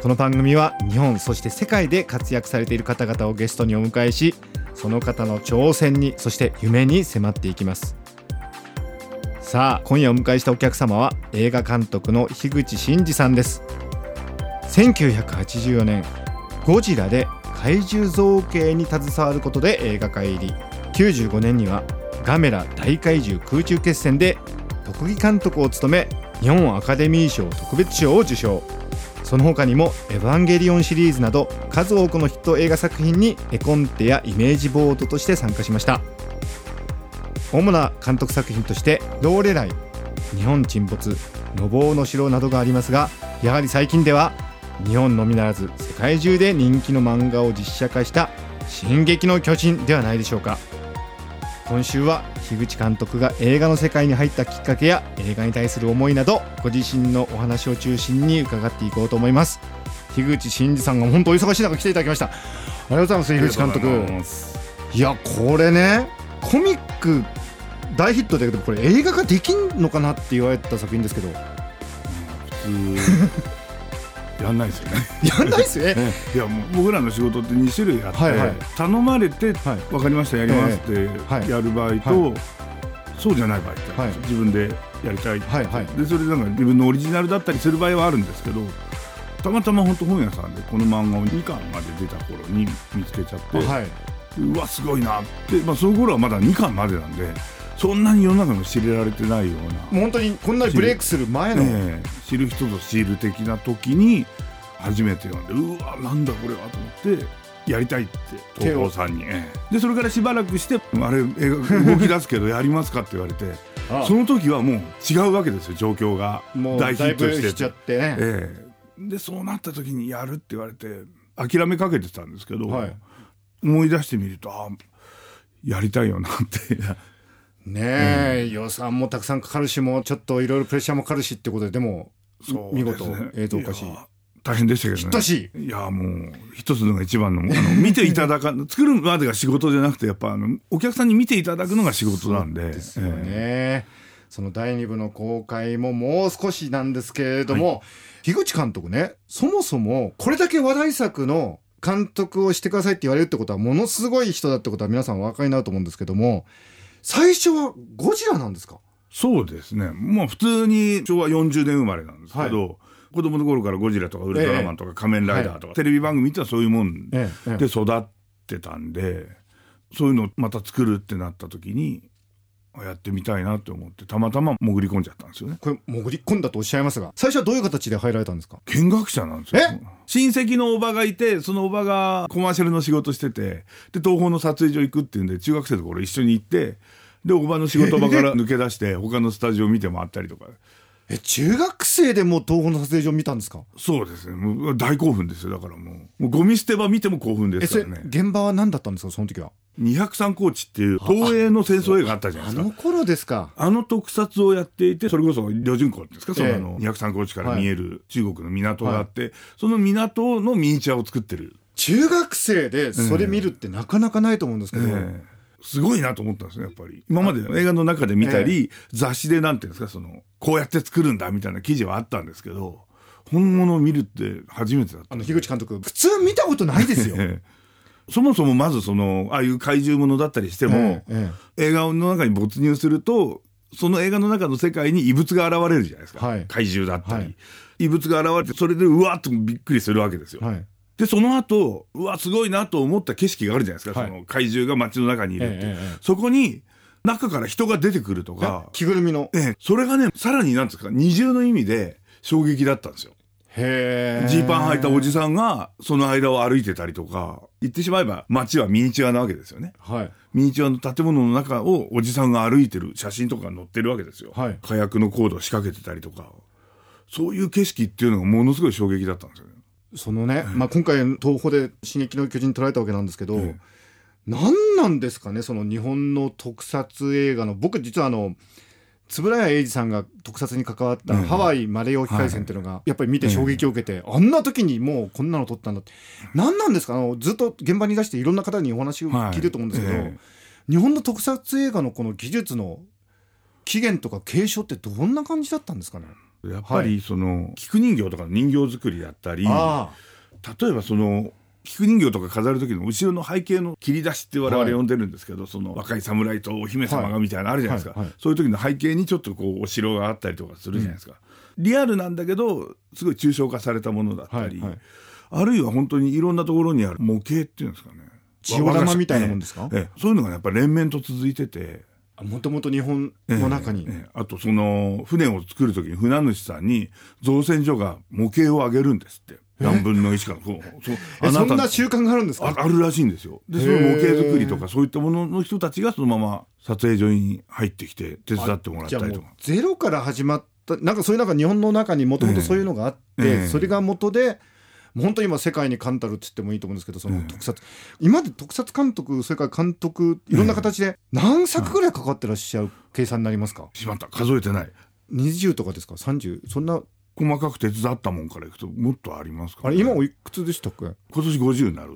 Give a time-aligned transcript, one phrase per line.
[0.00, 4.32] この番組は日本そして世界で活躍されている方々をゲストにお迎えし
[4.72, 7.96] その方の挑戦にそして夢に迫っていきます。
[9.40, 13.60] さあ今夜お迎えしたお客様は映画監督の樋口真嗣さんです。
[14.68, 16.04] 1984年
[16.64, 20.54] ゴジラで怪獣造形に携わることで映画界入り。
[20.92, 21.82] 95年には
[22.24, 24.38] ガメラ大怪獣空中決戦で
[24.84, 26.08] 特技監督を務め
[26.40, 28.77] 日本アカデミー賞特別賞を受賞。
[29.28, 36.00] その他にも「エヴァンゲリオン」シリーズなど数多くのヒット映画作品に絵コンテやイメージボードとして参加しました。
[37.52, 39.68] 主な監督作品として「ローレライ」
[40.34, 41.14] 「日本沈没」
[41.56, 43.10] 「のぼうの城」などがありますが
[43.42, 44.32] やはり最近では
[44.86, 48.30] 日本のみならず世界中で人気の漫画を実写化した
[48.66, 50.56] 「進撃の巨人」ではないでしょうか。
[51.66, 59.60] 今週は樋口監督が映画の世界に入ったきっかけや映画に対する思いなどご自身のお話を中心に伺っていこうと思います。
[60.14, 62.26] 樋口真嗣さんが本当お忙しい中来ていただきました。
[62.26, 62.30] あ
[62.90, 63.88] りがとうございます樋口監督。
[64.94, 66.08] いやこれね
[66.40, 67.22] コミック
[67.96, 71.28] 大ヒットだけどこれ映画化できんのかなって言われた作品ですけど。
[71.28, 72.98] 普通
[74.42, 75.06] やんないですよね。
[75.22, 76.12] やんないですね。
[76.34, 82.34] いやもう僕らの仕事って2種類あって、はいはい、頼まれて、はい、分かりましたやりますってやる場合と、はい、
[83.18, 84.68] そうじゃない場合って、はい、自分で
[85.04, 88.60] やりたいって、はいはい、でそれなんか自分のオリジナルだったりする場合はあるんですけど
[89.42, 93.86] たまたま本当本屋さんでこの漫画を2巻まで出た頃に見つけちゃって、はい、
[94.40, 97.57] うわすごいなって、まあ、その頃はまだ2巻までなんで。
[97.78, 100.00] そんなに世の中の知られてないような。
[100.00, 104.26] 本当にこんなにブレイクする前の、ね、知る人ぞ知る的な時に
[104.78, 108.12] 初めて読んでうわなんだこれはと思ってやりたいって
[108.56, 109.24] 東宝さんに。
[109.70, 113.44] でそれからしばらくしてあれ動き出すけどやりますかって言われて
[114.06, 116.42] その時はもう違うわけですよ状況が。
[116.56, 118.66] 大ヒットしてちゃって、ねえ
[118.98, 121.04] え、でそうなった時にやるって言われて
[121.36, 122.96] 諦めかけてたんですけど、はい、
[123.62, 124.68] 思い出してみるとあ
[125.64, 126.32] やりたいよなっ
[126.68, 126.78] て
[127.72, 132.12] ねえ、うん、予算もたくさんかかるしもちょっといろいろプレッシャーもかかるしってことででも
[132.72, 133.84] 見事映像化し
[134.42, 135.66] 大変でしたけどね。
[135.66, 142.62] いやもう一つのが一番のあの 見ていただか作るまでが仕事じゃなくてやっぱあのお客さんに見ていただくのが仕事なんで。
[142.70, 147.80] ですよね、えー、その第2部の公開ももう少しなんですけれども、はい、
[148.22, 156.46] 樋口監督ねそもそもこれだけ話題作の監督をしてくださいって言われるってことはものすごい人だってことは皆さんお分かりになると思うんですけども
[157.02, 158.80] 最初はゴジラなんですか？
[159.10, 159.90] そうですね。
[159.92, 162.76] まあ普通に昭和40年生まれなんですけど、はい、
[163.14, 167.28] 子供の頃からゴジラとかウルトラマンとか仮面ライダーとか、ええ、テレビ番組ってはそういうもんで
[167.66, 168.06] 育っ
[168.46, 169.26] てたんで、
[169.96, 172.10] そういうのをまた作るってなった時に、
[172.84, 175.58] やってみたいなって思ってたまたま潜り込んじゃったんですよね。
[175.60, 178.58] これ潜り込んだとおっしゃいますが最初はどういう形で入られたんですか？
[178.66, 179.60] 見学者なんですよ。
[180.06, 186.78] 親戚のおばがいてそのおばがコマーシャルの仕事しててで東宝の撮影所行くっていうんで中学生の頃一緒に行って
[187.24, 190.46] でおばの仕事場から 抜け出して他のスタジオ見て回ったりとか。
[191.10, 193.62] え中学生でも東宝の撮影所見たんですか？
[193.78, 194.34] そうですね。
[194.36, 195.52] もう大興奮ですよ。
[195.52, 198.02] だからもうもうゴミ捨て場見ても興奮ですからね。
[198.04, 199.10] 現場は何だったんですか？
[199.10, 202.62] その時は203高地っていう東映の戦争映画あったじゃないですか。
[202.62, 203.50] あの頃ですか。
[203.56, 211.56] あの特撮をやっていてそれこそ旅順港ですか、そのあの203高地から見える中国の港があって、はい、その港のミニチュアを作ってる。
[211.76, 215.20] 中学生でそれ見るってなかなかないと思うんですけど、えー
[215.60, 217.02] すごいなと思ったんですね、やっぱり。
[217.10, 222.82] 今まで映画の中で見たり、え雑誌でなんていうんですか、その、こうやって作るんだみたいな記事はあったんですけど、
[223.30, 225.14] 本物を見るって初めてだった。
[225.14, 227.16] あの、樋口監督、普通見たことないですよ。
[228.10, 231.02] そもそもまずその、ああいう怪獣ものだったりしても、え
[231.56, 233.42] え、映画の中に没入すると、
[233.76, 236.26] その映画の中の世界に異物が現れるじゃないですか。
[236.26, 237.36] はい、怪獣だったり、はい、
[237.78, 240.40] 異物が現れて、それでうわっとびっくりするわけですよ。
[240.42, 240.64] はい
[240.98, 244.00] で、その後、うわ、すごいなと思った景色があるじゃないですか。
[244.00, 245.54] はい、その怪獣が街の中にいるって。
[245.58, 246.62] ええ、そこに、
[247.04, 248.68] 中から人が出てくるとか。
[248.72, 249.30] 着ぐるみの。
[249.32, 249.56] ええ。
[249.60, 253.12] それがね、さらになんですか、二重の意味で衝撃だったんですよ。
[253.58, 259.72] へジーパン履いたおじさんが、その間を歩いてたりとか、言ってしまえば街はミニチュアなわけですよね。
[259.78, 260.12] はい。
[260.32, 264.32] ミニチュアの建物の中をおじさんが歩いてる写真とか載ってるわけですよ。
[264.34, 264.58] はい。
[264.62, 266.32] 火薬のコードを仕掛けてたりとか。
[267.10, 269.52] そういう景色っていうのがものすごい衝撃だったんですよね。
[269.96, 273.56] そのね、まあ、今回東宝で「進撃の巨人」捉えたわけなんですけど、ええ、
[274.26, 278.36] 何なんですかねその日本の特撮映画の僕実はあの
[279.10, 285.92] 円谷英二さんが特撮に関わったハワイマレー沖海戦っていうのがやっぱり見て衝撃を受けて、あんな時にもうこんなの撮ったんだって。
[286.34, 286.94] 何なんですか？
[286.94, 290.10] あのずっと現場に出していろんな方にお話を聞いてると思うんですけど、
[290.68, 292.80] 日本の特撮映画のこの技術の
[293.64, 296.06] 起源とか継承ってどんな感じだったんですかね？
[296.44, 301.32] やっぱりその、はい、菊人形とかの人形作りだったり例えばその
[301.68, 308.08] 菊人形とか飾る時の後ろの背景の切り出しって我々呼んでるんですけど、はい、その若い侍とお姫様がみたいなのあるじゃないですか、はい。
[308.08, 311.16] はい、そういう時の背景にちょっとこうお城があったりとかするじゃないですか、
[311.58, 314.62] うん、リアルなんだけどすごい抽象化されたものだったり、
[315.30, 317.96] あるいは本当にいろんなところにある模型っていうんですかね
[318.40, 321.86] ジオラマみたいなもんですか、ええ、そういうのがやっぱ連綿と続いてて。
[322.22, 326.90] もともと日本の中に、ええ、あとその船を作る時に船主さんに
[327.22, 330.40] 造船所が模型をあげるんですって何分の1か。
[330.44, 330.60] そう。
[330.82, 330.92] そ
[331.28, 331.32] う。
[331.32, 332.54] そんな習慣があるんですか？
[332.56, 333.42] あるらしいんですよ。
[333.48, 339.28] でその模型作りとかそういったものの人たちがそのまま撮影所に入ってきて手伝ってもらったりとか。
[339.38, 344.38] ゼロから始まったなんかそういうなんか日本の中にもともとそういうのがあって、えー、それが元で
[344.96, 354.08] 本当に今世界に冠たるって言ってもいいと思うんですけどその特撮、うん、今まで特撮監督それから監督いろんな形で何作ぐらいかかってらっしゃる計算になりますか、しまった。
[354.08, 354.72] 数えてない。
[355.12, 356.82] 20とかですか？30そんな
[357.18, 360.86] 細かく手伝ったもんからいくともっとありますから、ね、あれ今おいくつでしたっけ？
[361.12, 361.92] 今年50になる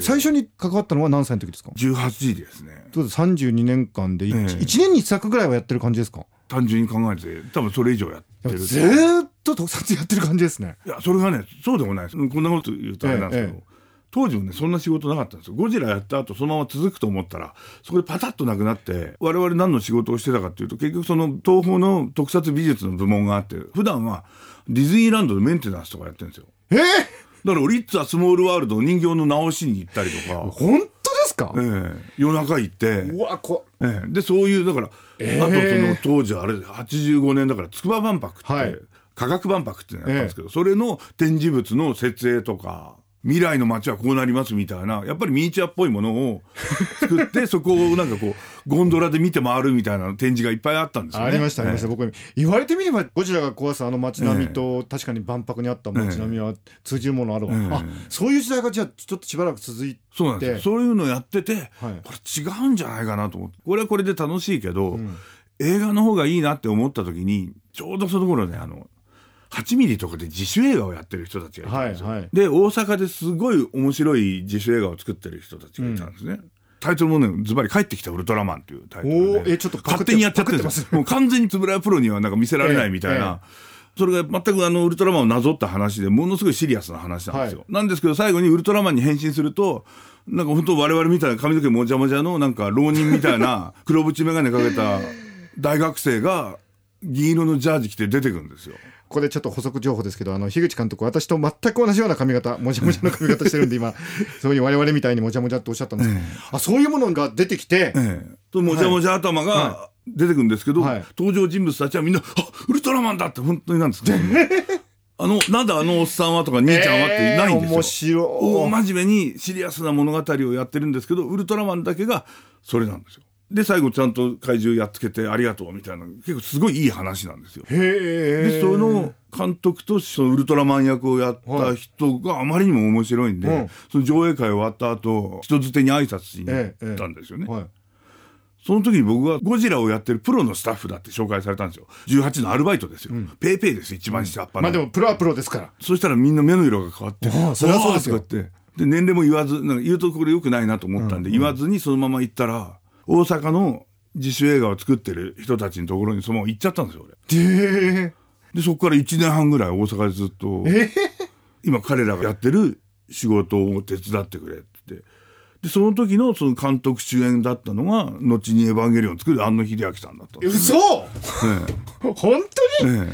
[0.00, 2.84] 最初に関わったのは何歳の時ですか？18時ですね。
[2.94, 6.24] そうです32年間で 1,、ええ、1年に1作ぐらいはやってる感じですか？
[6.48, 10.76] 単純に考えて多分それ以上やってるずっと特撮やってる感じですね。
[10.86, 12.16] いやそれがねそうでもないです。
[12.16, 13.71] こんなこと言うとあれなんですけど、え
[14.12, 15.54] 当時もねそんな仕事なかったんですよ。
[15.54, 24.24] ゴジラやった後そのまま続くと思ったらそこでパタッとなくなって我々何の仕事をしてたかっていうと結局その東宝の特撮美術の部門があって普段は
[24.68, 26.46] ディズニーランドでメンテナンスとかやってるんですよ。
[26.70, 26.76] え？
[26.76, 26.78] ー、
[27.44, 30.40] だからリッツ・ア・スモール・ワールドの人形の直しに行ったりとか。
[30.50, 30.88] 本当で
[31.24, 33.00] すか、えー、夜中行って。
[33.02, 38.78] うわこ、えー、でそういうだから、えー、あとその当時あれ85年だから筑波万博って、はい、
[39.14, 46.42] 科学万博っていうのやったんですけど、えー、それの展示物の設営とか未来の街はこうなりますみたいなやっぱりミニチュアっぽいものを
[46.98, 48.34] 作って そこをなんかこ
[48.66, 60.00] うゴンドラで見て回るみたいな展示がいっぱいあったんですよ、ね、ありましたありました、僕言われてみればゴジラが壊すあの街並みと、え確かに万博にあった街並みは通じるものあるわ、えあそういう時代がじゃあちょっとしばらく続いて。
[60.14, 61.66] そうなんですそういうのやってて、はい、
[62.04, 63.56] これ違うんじゃないかなと思って。
[63.64, 65.16] これはこれで楽しいけど、うん、
[65.58, 68.88] 映画の方がいいなって思った時にちょうどその頃ねあの
[69.52, 76.50] 8ミリとかで自主映画をやってる人たちがいたんですよ、はいはい、で大阪ですごい面白い自主映画を作ってる人たちがいたんですね、うん、
[76.80, 89.84] タイトルもねズバリ「帰ってきたウルトラマン」っていうタイトルで、えちょっと勝手にやっちゃってるんですもう完全に円谷プロにはなんか見せられないみたいな、ええ、それが全くあのウルトラマンをなぞった話でものすごいシリアスな話なんですよ、はい、なんですけど最後にウルトラマンに変身すると
[90.26, 95.00] なんか本当我々みたいな髪の毛もじゃもじゃのなんか浪人みたいな 黒縁眼鏡かけた
[95.58, 96.58] 大学生が
[97.02, 98.76] 銀色のジャージ着て出てくるんですよ。
[99.12, 103.92] ここでちょっと補足情報ですけど、あの、樋口監督、私と全く同じような髪型、もじゃもじゃの髪型してるんで、今、
[104.40, 108.22] そういう我々みたいにもじゃもじゃっておっしゃったんですけど、ええ、あ、そういうものが出てきて、え
[108.54, 114.12] え、もじゃもじゃ頭が出てくるんですけど、はい、登場人物たちはみんな、あウルトラマンだって本当になんですか
[115.18, 117.76] あの、なんだあのおっさんはとか兄ちゃんはっていないんですよ。
[117.76, 118.24] 面白い。
[118.24, 122.24] 大真面目にシリアスな物語をやってるんですけど、ウルトラマンだけが
[122.62, 123.22] それなんですよ。
[123.52, 127.64] で、最後ちゃんと怪獣やっつけてありがとうみたいな、結構すごいいい話なんですよ。
[127.68, 137.46] で、その監督とそのウルトラマン役をやった人があまりにも面白いんで、はい、その上映会終わった後、人づてに挨拶しに行ったんですよね。
[137.46, 137.66] はい
[138.64, 141.88] その時に僕はゴジラをやってるプロのスタッフだって紹介されたんですよ。
[142.06, 143.14] 18のアルバイトですよ。
[143.14, 145.70] うん、ペイペイです、一番下っ端、うん、まあでもプロはプロですから。
[145.80, 147.28] そしたらみんな目の色が変わって。
[147.28, 148.20] ああそれはそうですよ。
[148.76, 158.12] で、年齢も言わず、なんか言うところ良くないなと思ったんで、うん、言わずにそのまま行ったら、大阪の自主映画を作ってる人たちのところにそのまま行っちゃったんですよ、俺。
[158.54, 160.64] で、そこから1年半ぐらい大阪でずっと、
[161.64, 162.80] 今彼らがやってる
[163.10, 165.02] 仕事を手伝ってくれって。
[165.62, 170.78] で、その時のその監督主演だったのが、後にエヴァンゲリオンを作る庵野秀明さんだったんです、ね。
[170.78, 171.06] 嘘、
[172.08, 172.42] え 本
[172.80, 173.08] 当に、え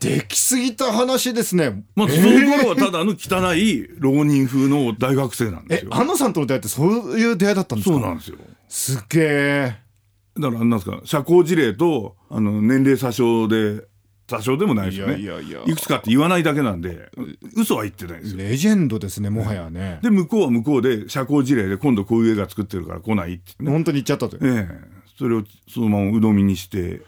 [0.00, 1.84] え、できすぎた話ですね。
[1.94, 5.90] まあ、その頃はただの汚い浪人風の大学生なんですよ。
[5.92, 7.94] え、安野さんとの出会いってそういう出会いだったんですか？
[7.94, 8.38] そうなんですよ。
[8.72, 9.76] すげえ。
[10.34, 13.86] だから、なんですか、社交辞令と、あの、年齢詐称で、
[14.26, 15.18] 詐称でもないですよね。
[15.20, 15.60] いやいやいや。
[15.66, 17.10] いくつかって言わないだけなんで、
[17.54, 18.38] 嘘は言ってないですよ。
[18.38, 19.98] レジェンドですね、もはやね。
[20.02, 23.70] で、向こうは向こうで、社交辞令で、今度こういう映画作ってるから来ないって、ね。
[23.70, 24.38] 本当に言っちゃったと。
[24.38, 24.68] ええ。
[25.18, 27.02] それをそのまま鵜呑みにして。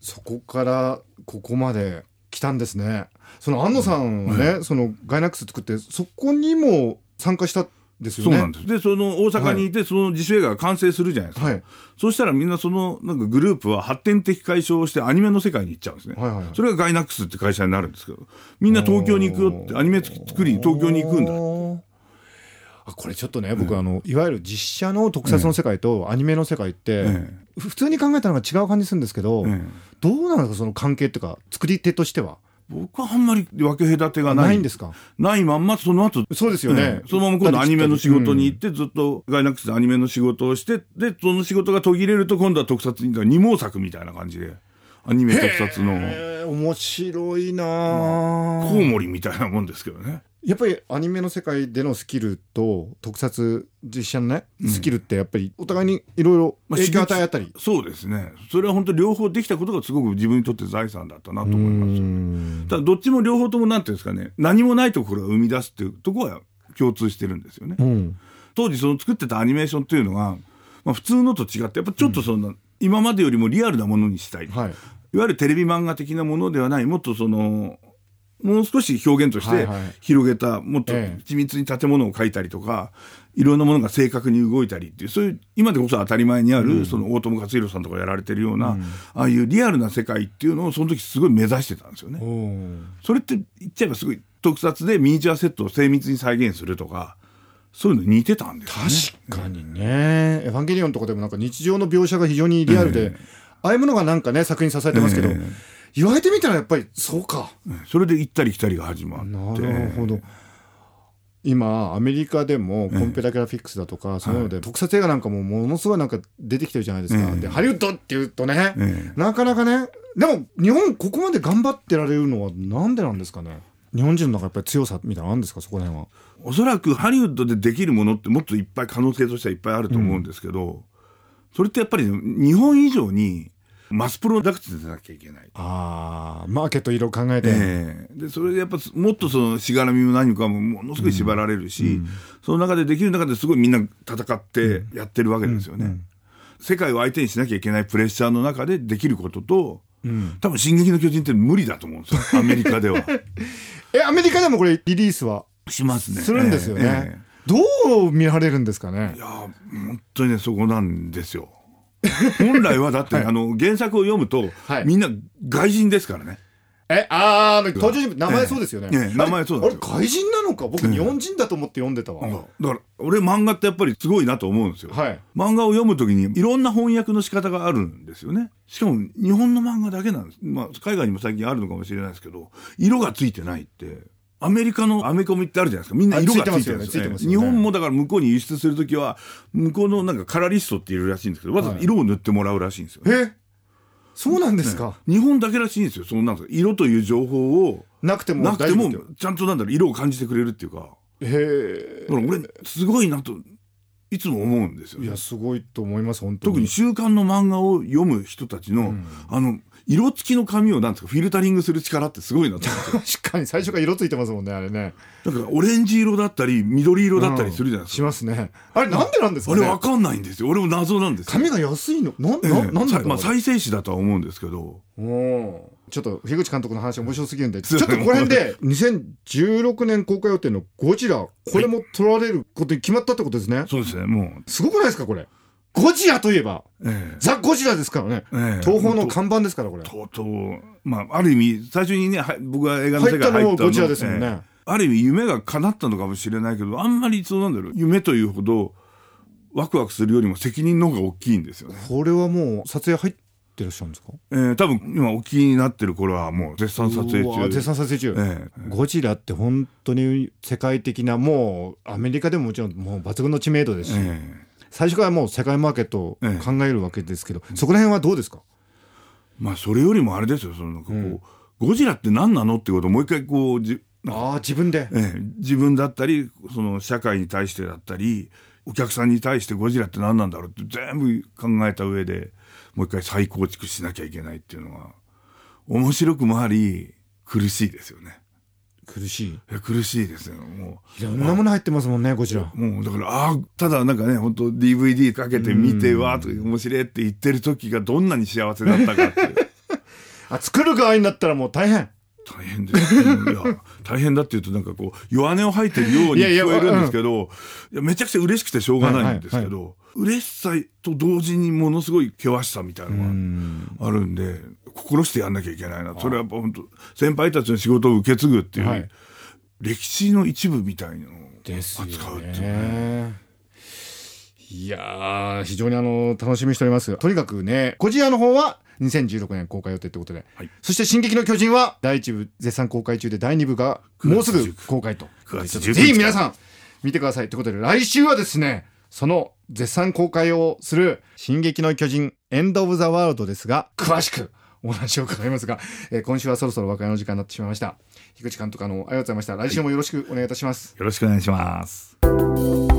[0.00, 3.08] そこから、ここまで、来たんですね
[3.40, 7.66] その安野さんはね、うん、そのガイナックス作ってそこにも参加した
[8.02, 8.32] ですよね。
[8.32, 8.66] そうなんです。
[8.66, 11.46] で、その大阪にいて、はい、その自主映画が完成するじゃないですか。
[11.46, 11.62] はい、
[11.96, 16.16] そうしたらみんなそのなんかグループは発展的解消をしてアニメの世界に行っちゃうんですね。
[16.16, 18.26] はいはいはい、それがガイナックスって会社になるんですけど、
[18.60, 21.92] みんな東京に行くよって、アニメ作りに東京に行くんだって。
[22.84, 27.06] これちょっとね僕、あのいわゆる実写の特撮の世界とアニメの世界って、
[27.56, 29.44] 普通に考えたのが違う感じするんですけど、
[30.00, 32.38] どうなんですかその関係っていうか作り手としては？
[32.68, 34.46] 僕はあんまり分け隔てがない。
[34.46, 34.92] ないんですか？
[35.18, 36.24] ないまんま、その後。
[36.32, 37.02] そうですよね。
[37.08, 44.54] そのまま今度アニメの仕事に行って、ずっとガイナックスでアニメの仕事をして、で、その仕事が途切れると今度は特撮に、二毛作みたいな感じで。
[45.04, 45.92] アニメ特撮の。
[46.48, 50.22] 面白いな、まあ、コウモリみたいなもんですけどね。
[50.44, 58.32] やっぱりアニメの世界でのスキルと特撮実写のね、スキルってやっぱりお互いにいろいろ影響与えたり、まあ、そうですね。
[58.50, 66.40] それは本当両方できたことがすごく自分にとって財産だったなと思いますただどっちも両方ともなんていうんですかね何もないところが生み出すっていうところは
[66.76, 68.18] 共通してるんですよね、うん、
[68.54, 70.36] 当時その作ってたアニメーションっていうのが、
[70.84, 74.74] まあ、普通のと違ってやっぱちょっとそんな、うん、今までよりもリアルなものにしたい、はい、いわ
[75.12, 77.78] ゆるテレビ漫画的なものではないもっとその
[78.42, 79.68] もう少し表現として
[80.00, 82.92] 広げた、もっと緻密に建物を描いたりとか、
[83.34, 88.76] いろんなものが正確に動いたりっていう、そういう、今でこそ当たり前にある、その大友克洋さんとかやられてるような、
[89.14, 92.20] ああいうリアルな世界っていうのを、その時すごい目指してたんですよね。
[93.02, 97.16] それって言っちゃえばすごい特撮でミニチュアセットを精密に再現するとか、
[97.72, 99.18] そういうの似てたんですね。
[99.30, 100.42] 確かにね。
[100.44, 103.16] エファンゲリオンとかでもなんか日常の描写が非常にリアルで、
[103.62, 105.30] ああいうものがなんかね、作品支えてますけど、
[105.94, 107.50] 言われてみたらやっぱりそうか、
[107.86, 109.26] それで行ったり来たりが始まって。
[109.62, 110.20] なるほど。
[111.44, 118.74] 今アメリカでもコンペラグラフィックスだとか、そういうので特撮映画なんかもものすごいなんか出てきてるじゃないですか、でハリウッドっていうとね、
[119.16, 123.60] なかなかねでも日本ここまで頑張ってられるのはなんでなんですかね？
[123.94, 125.60] 日本人の中やっぱり強さみたいなのあるんですか？
[125.60, 126.08] そこら辺は。
[126.44, 130.82] おそらくハリウッドでできるものってもっといっぱい可能性としてはいっぱいあると思うんですけど、うん、
[131.54, 133.51] それってやっぱり日本以上に
[133.92, 135.50] マスプロダクツでなきゃいけない。
[135.54, 137.48] ああ、マーケット色考えて。
[137.52, 142.06] えー、で、それでやっぱもっとそのしがらみも何かもものすごい縛られるし、うん、
[142.42, 145.98] その中でできる中ですごいみんな戦ってやってるわけですよね。
[146.58, 152.40] 世界を相手にしなきゃいけないプレッシャーの中でできることと、うん、多分「進撃の巨人」って無理だと思うんですよ。
[152.40, 153.04] アメリカでは。
[153.92, 156.22] えアメリカでもこれリリースはしますね。
[156.22, 159.12] するんですよね、えーえー、どう見られるんですかね。
[159.16, 161.50] いや本当にねそこなんですよ
[162.38, 165.08] 本来はだって、はい、あの原作を読むと、はい、みんな
[165.48, 166.38] 外人ですからね。
[166.92, 168.90] え、ああ、登場人物、名前そうですよね。
[168.90, 170.68] ね名前そうだあれ、外人なのか？
[170.68, 172.28] 僕、日本人だと思って読んでたわ。
[172.28, 174.92] だから、俺漫画ってやっぱりすごいなと思うんですよ。
[174.92, 175.20] はい。
[175.34, 178.50] 漫画を読むときに、いろんな翻訳の仕方があるんですよね。
[178.66, 180.38] しかも、日本の漫画だけなんです。
[180.42, 184.02] まあ、海外にも最近あるのかもしれないですけど、色がついてないって、
[184.44, 185.96] アメリカのアメコミってあるじゃないですか。
[185.96, 187.18] みんな色がついてるんですよ、ね。
[187.18, 189.16] 日本もだから向こうに輸出するときは、
[189.52, 193.12] 向こうのなんかカラリストっているらしいんですけど、わざわざ色を塗ってもらうらしいんですよ、ね。
[193.12, 193.32] え？
[194.14, 196.04] そうなんですか、ね、日本だけらしいんですよ。
[196.04, 197.86] そのなんか色という情報を。
[198.02, 200.96] なくてもなくても、ちゃんとなんだろう、色を感じてくれるっていうか。
[201.20, 202.06] へえ。
[202.08, 203.38] だから俺、すごいなと、
[204.10, 206.54] いつも思うんですよ、ね、いや、すごいと思います、本当に。
[206.54, 214.94] 特に週刊の漫画を読む人たちの、うん、あの、色付きの紙をなんですかフィルタリングする力ってすごいなと 確かに最初から色ついてますもんねあれね。
[215.24, 218.50] だからオレンジ色だったり緑色だったりするじゃないですか、うん、しますね。
[218.74, 220.48] あれなんでなんですか、ね、あれわかんないんですよ。
[220.48, 222.14] 俺も謎なんです紙が安いの？
[222.18, 224.80] な、えー、なんだまあ再生紙だとは思うんですけど。
[224.98, 234.50] おちょっと樋口監督の話面白すぎるんで ちょっとここら辺で2016年公開予定の「ゴジラ」これも撮られることに決まったってことですね、そうですねもう。
[234.50, 235.28] すごくないですかこれ？
[235.72, 239.82] ゴジラといえば、ええ、ザ・ゴジラですからね、ええ、東宝の看板ですからこれ。
[239.82, 248.74] とうとうまあある意味最初にね僕が映画の世界入ったのゴジラですもんね、え、ある意味夢が叶ったのかもしれないけどあんまりそうなんだろう夢というほど
[249.54, 251.76] ワクワクするよりも責任の方が大きいんですよね。
[251.88, 253.14] これはもう撮影入っ
[253.56, 254.12] てらっしゃるんですか？
[254.30, 257.48] えー、多分今お気になってる頃はもう絶賛撮影中。
[257.48, 268.40] 絶賛撮影中、えー、ゴジラって本当に世界的なもうアメリカでももちろんもう抜群の知名度ですし、えー最初からもう世界マーケットを考えるわけですけど、ええ、そこら辺はどうですか？
[269.38, 271.20] まあそれよりもあれですよそのなんかこう、うん、
[271.58, 278.30] ゴジラって何なのってことをもう一回こうじあ自分で、ええ、自分だったりその社会に対してだったり
[278.64, 282.32] お客さんに対してゴジラって何なんだろうって全部考えた上で
[282.74, 284.92] もう一回再構築しなきゃいけないっていうのは
[285.68, 288.21] 面白くもあり苦しいですよね。
[288.86, 289.38] 苦しい。
[289.62, 290.36] 苦しいですよ。
[290.36, 291.02] もう。
[291.02, 292.50] いろんなもの入ってますもんねこちら。
[292.54, 299.20] もうだからああただなんかね本当 DVD かけて見てわーと面白いって言ってる時がどんなに幸せだったかって
[300.30, 301.88] あ作る側になったらもう大変
[302.24, 307.28] 大変ですいや大変だっていうとなんかこう弱音を吐いてるように聞こえるんですけど
[307.72, 310.50] いやめちゃくちゃ嬉しくてしょうがないんですけど、はいはいはい、嬉しさ
[310.82, 314.40] と同時にものすごい険しさみたいなのがあるんで
[314.74, 315.94] 心してやんなきゃいけないな。
[315.98, 316.62] それは本当
[316.94, 318.88] 先輩たちの仕事を受け継ぐっていう、はい、
[319.60, 321.12] 歴史の一部みたいなのを
[321.44, 322.42] 扱うっていう。
[322.42, 323.22] ね。
[324.50, 326.96] いや非常にあの楽しみにしております。
[326.98, 335.08] とにかくね小ジアの方は2016年公開予定ということで、はい、そして「進撃の巨人」は第1部絶賛公開中で第2部がもうすぐ公開と。
[335.46, 336.34] ぜひ皆さん
[336.82, 337.28] 見てください。
[337.28, 344.30] ということで来週はですねその絶賛公開をする「進撃の巨人エンド・オブ・ザ・ワールド」ですが詳しく
[344.62, 345.58] お話を伺いますが、
[345.90, 347.76] えー、今週はそろそろ和解の時間になってしまいました。
[348.14, 349.36] 樋口監督あのありがとうございました。
[349.36, 351.96] 来週もよろしくお願いいたします、よろしくお願いします「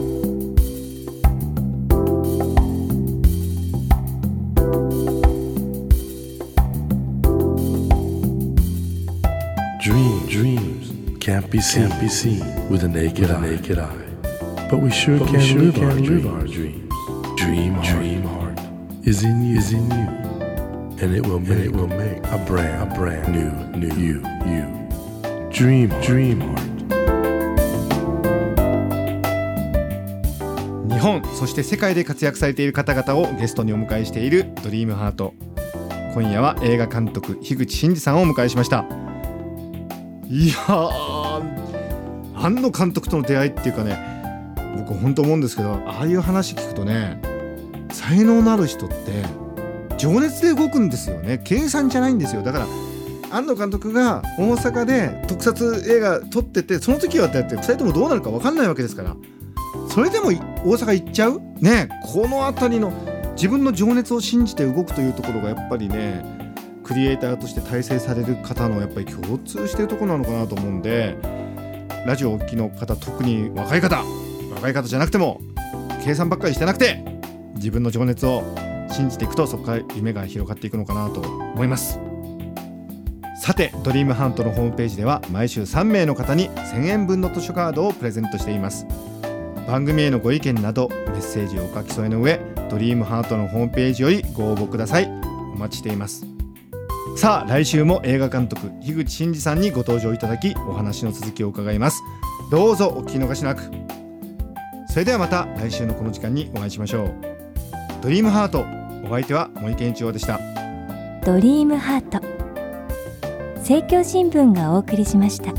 [11.53, 13.85] be seen, can't be seen with a naked, with a naked eye.
[13.85, 14.67] eye.
[14.71, 16.91] But we sure but can, we sure live, can our live our dreams.
[17.37, 18.59] Dream, dream heart
[19.03, 20.23] is in you, is in you.
[20.99, 24.65] and it will make, it will make a brand, a brand new, new you, you.
[25.51, 26.69] Dream, dream heart.
[30.89, 35.35] 日本そして世界で活躍されている方々をゲストにお迎えしているドリームハート
[36.15, 38.85] 今夜は映画監督樋口真嗣さんをお迎えしました
[40.29, 41.12] いやー
[42.43, 43.97] 庵野監督との出会いっていうかね
[44.77, 47.21] 僕本当思うんですけどああいう話聞くとね
[47.89, 48.95] 才能のある人って
[49.97, 51.39] 情熱で動くんですよね。
[51.45, 52.41] 計算じゃないんですよ。
[52.41, 52.67] だから
[53.31, 59.15] 庵野監督が大阪で特撮映画撮っててその時はだって2人ともどうなるか分かんないわけですから。
[59.89, 60.33] それでも大
[60.75, 61.39] 阪行っちゃう？
[61.61, 62.91] ねこの辺りの
[63.35, 66.25] 自分の情熱を信じて動くというところがやっぱりね
[66.83, 71.15] クリエイターとして大成される方のやっぱり共通してるところなのかなと思うんで
[72.05, 74.03] ラジオお聞きの方特に若い方
[74.55, 75.39] 若い方じゃなくても
[76.03, 77.03] 計算ばっかりしてなくて
[77.55, 78.43] 自分の情熱を
[78.91, 81.99] 信じていくとそこから夢が広がっていくのかなと思います。
[83.41, 88.85] さてドリームハントのホームページでは毎週3名の方に1000円分の図書カードをプレゼントしています。
[89.67, 95.05] 番組へのご意見などメッセージをお書き添えの上ドリームハートのホームページよりご応募ください。
[95.05, 96.32] お待ちしています。
[97.15, 102.01] さあ来週も映画監督樋口真嗣さんにご登場いただきお話の続きを伺います。
[102.51, 103.71] どうぞお聞き逃しなく。
[104.87, 107.13] それではまた来週のこの時間にお会いしましょう。
[108.01, 108.65] ドリームハート
[109.07, 110.39] お相手は森健一郎でした。
[111.25, 112.19] ドリームハート
[113.57, 115.53] 政教新聞がお送りしました。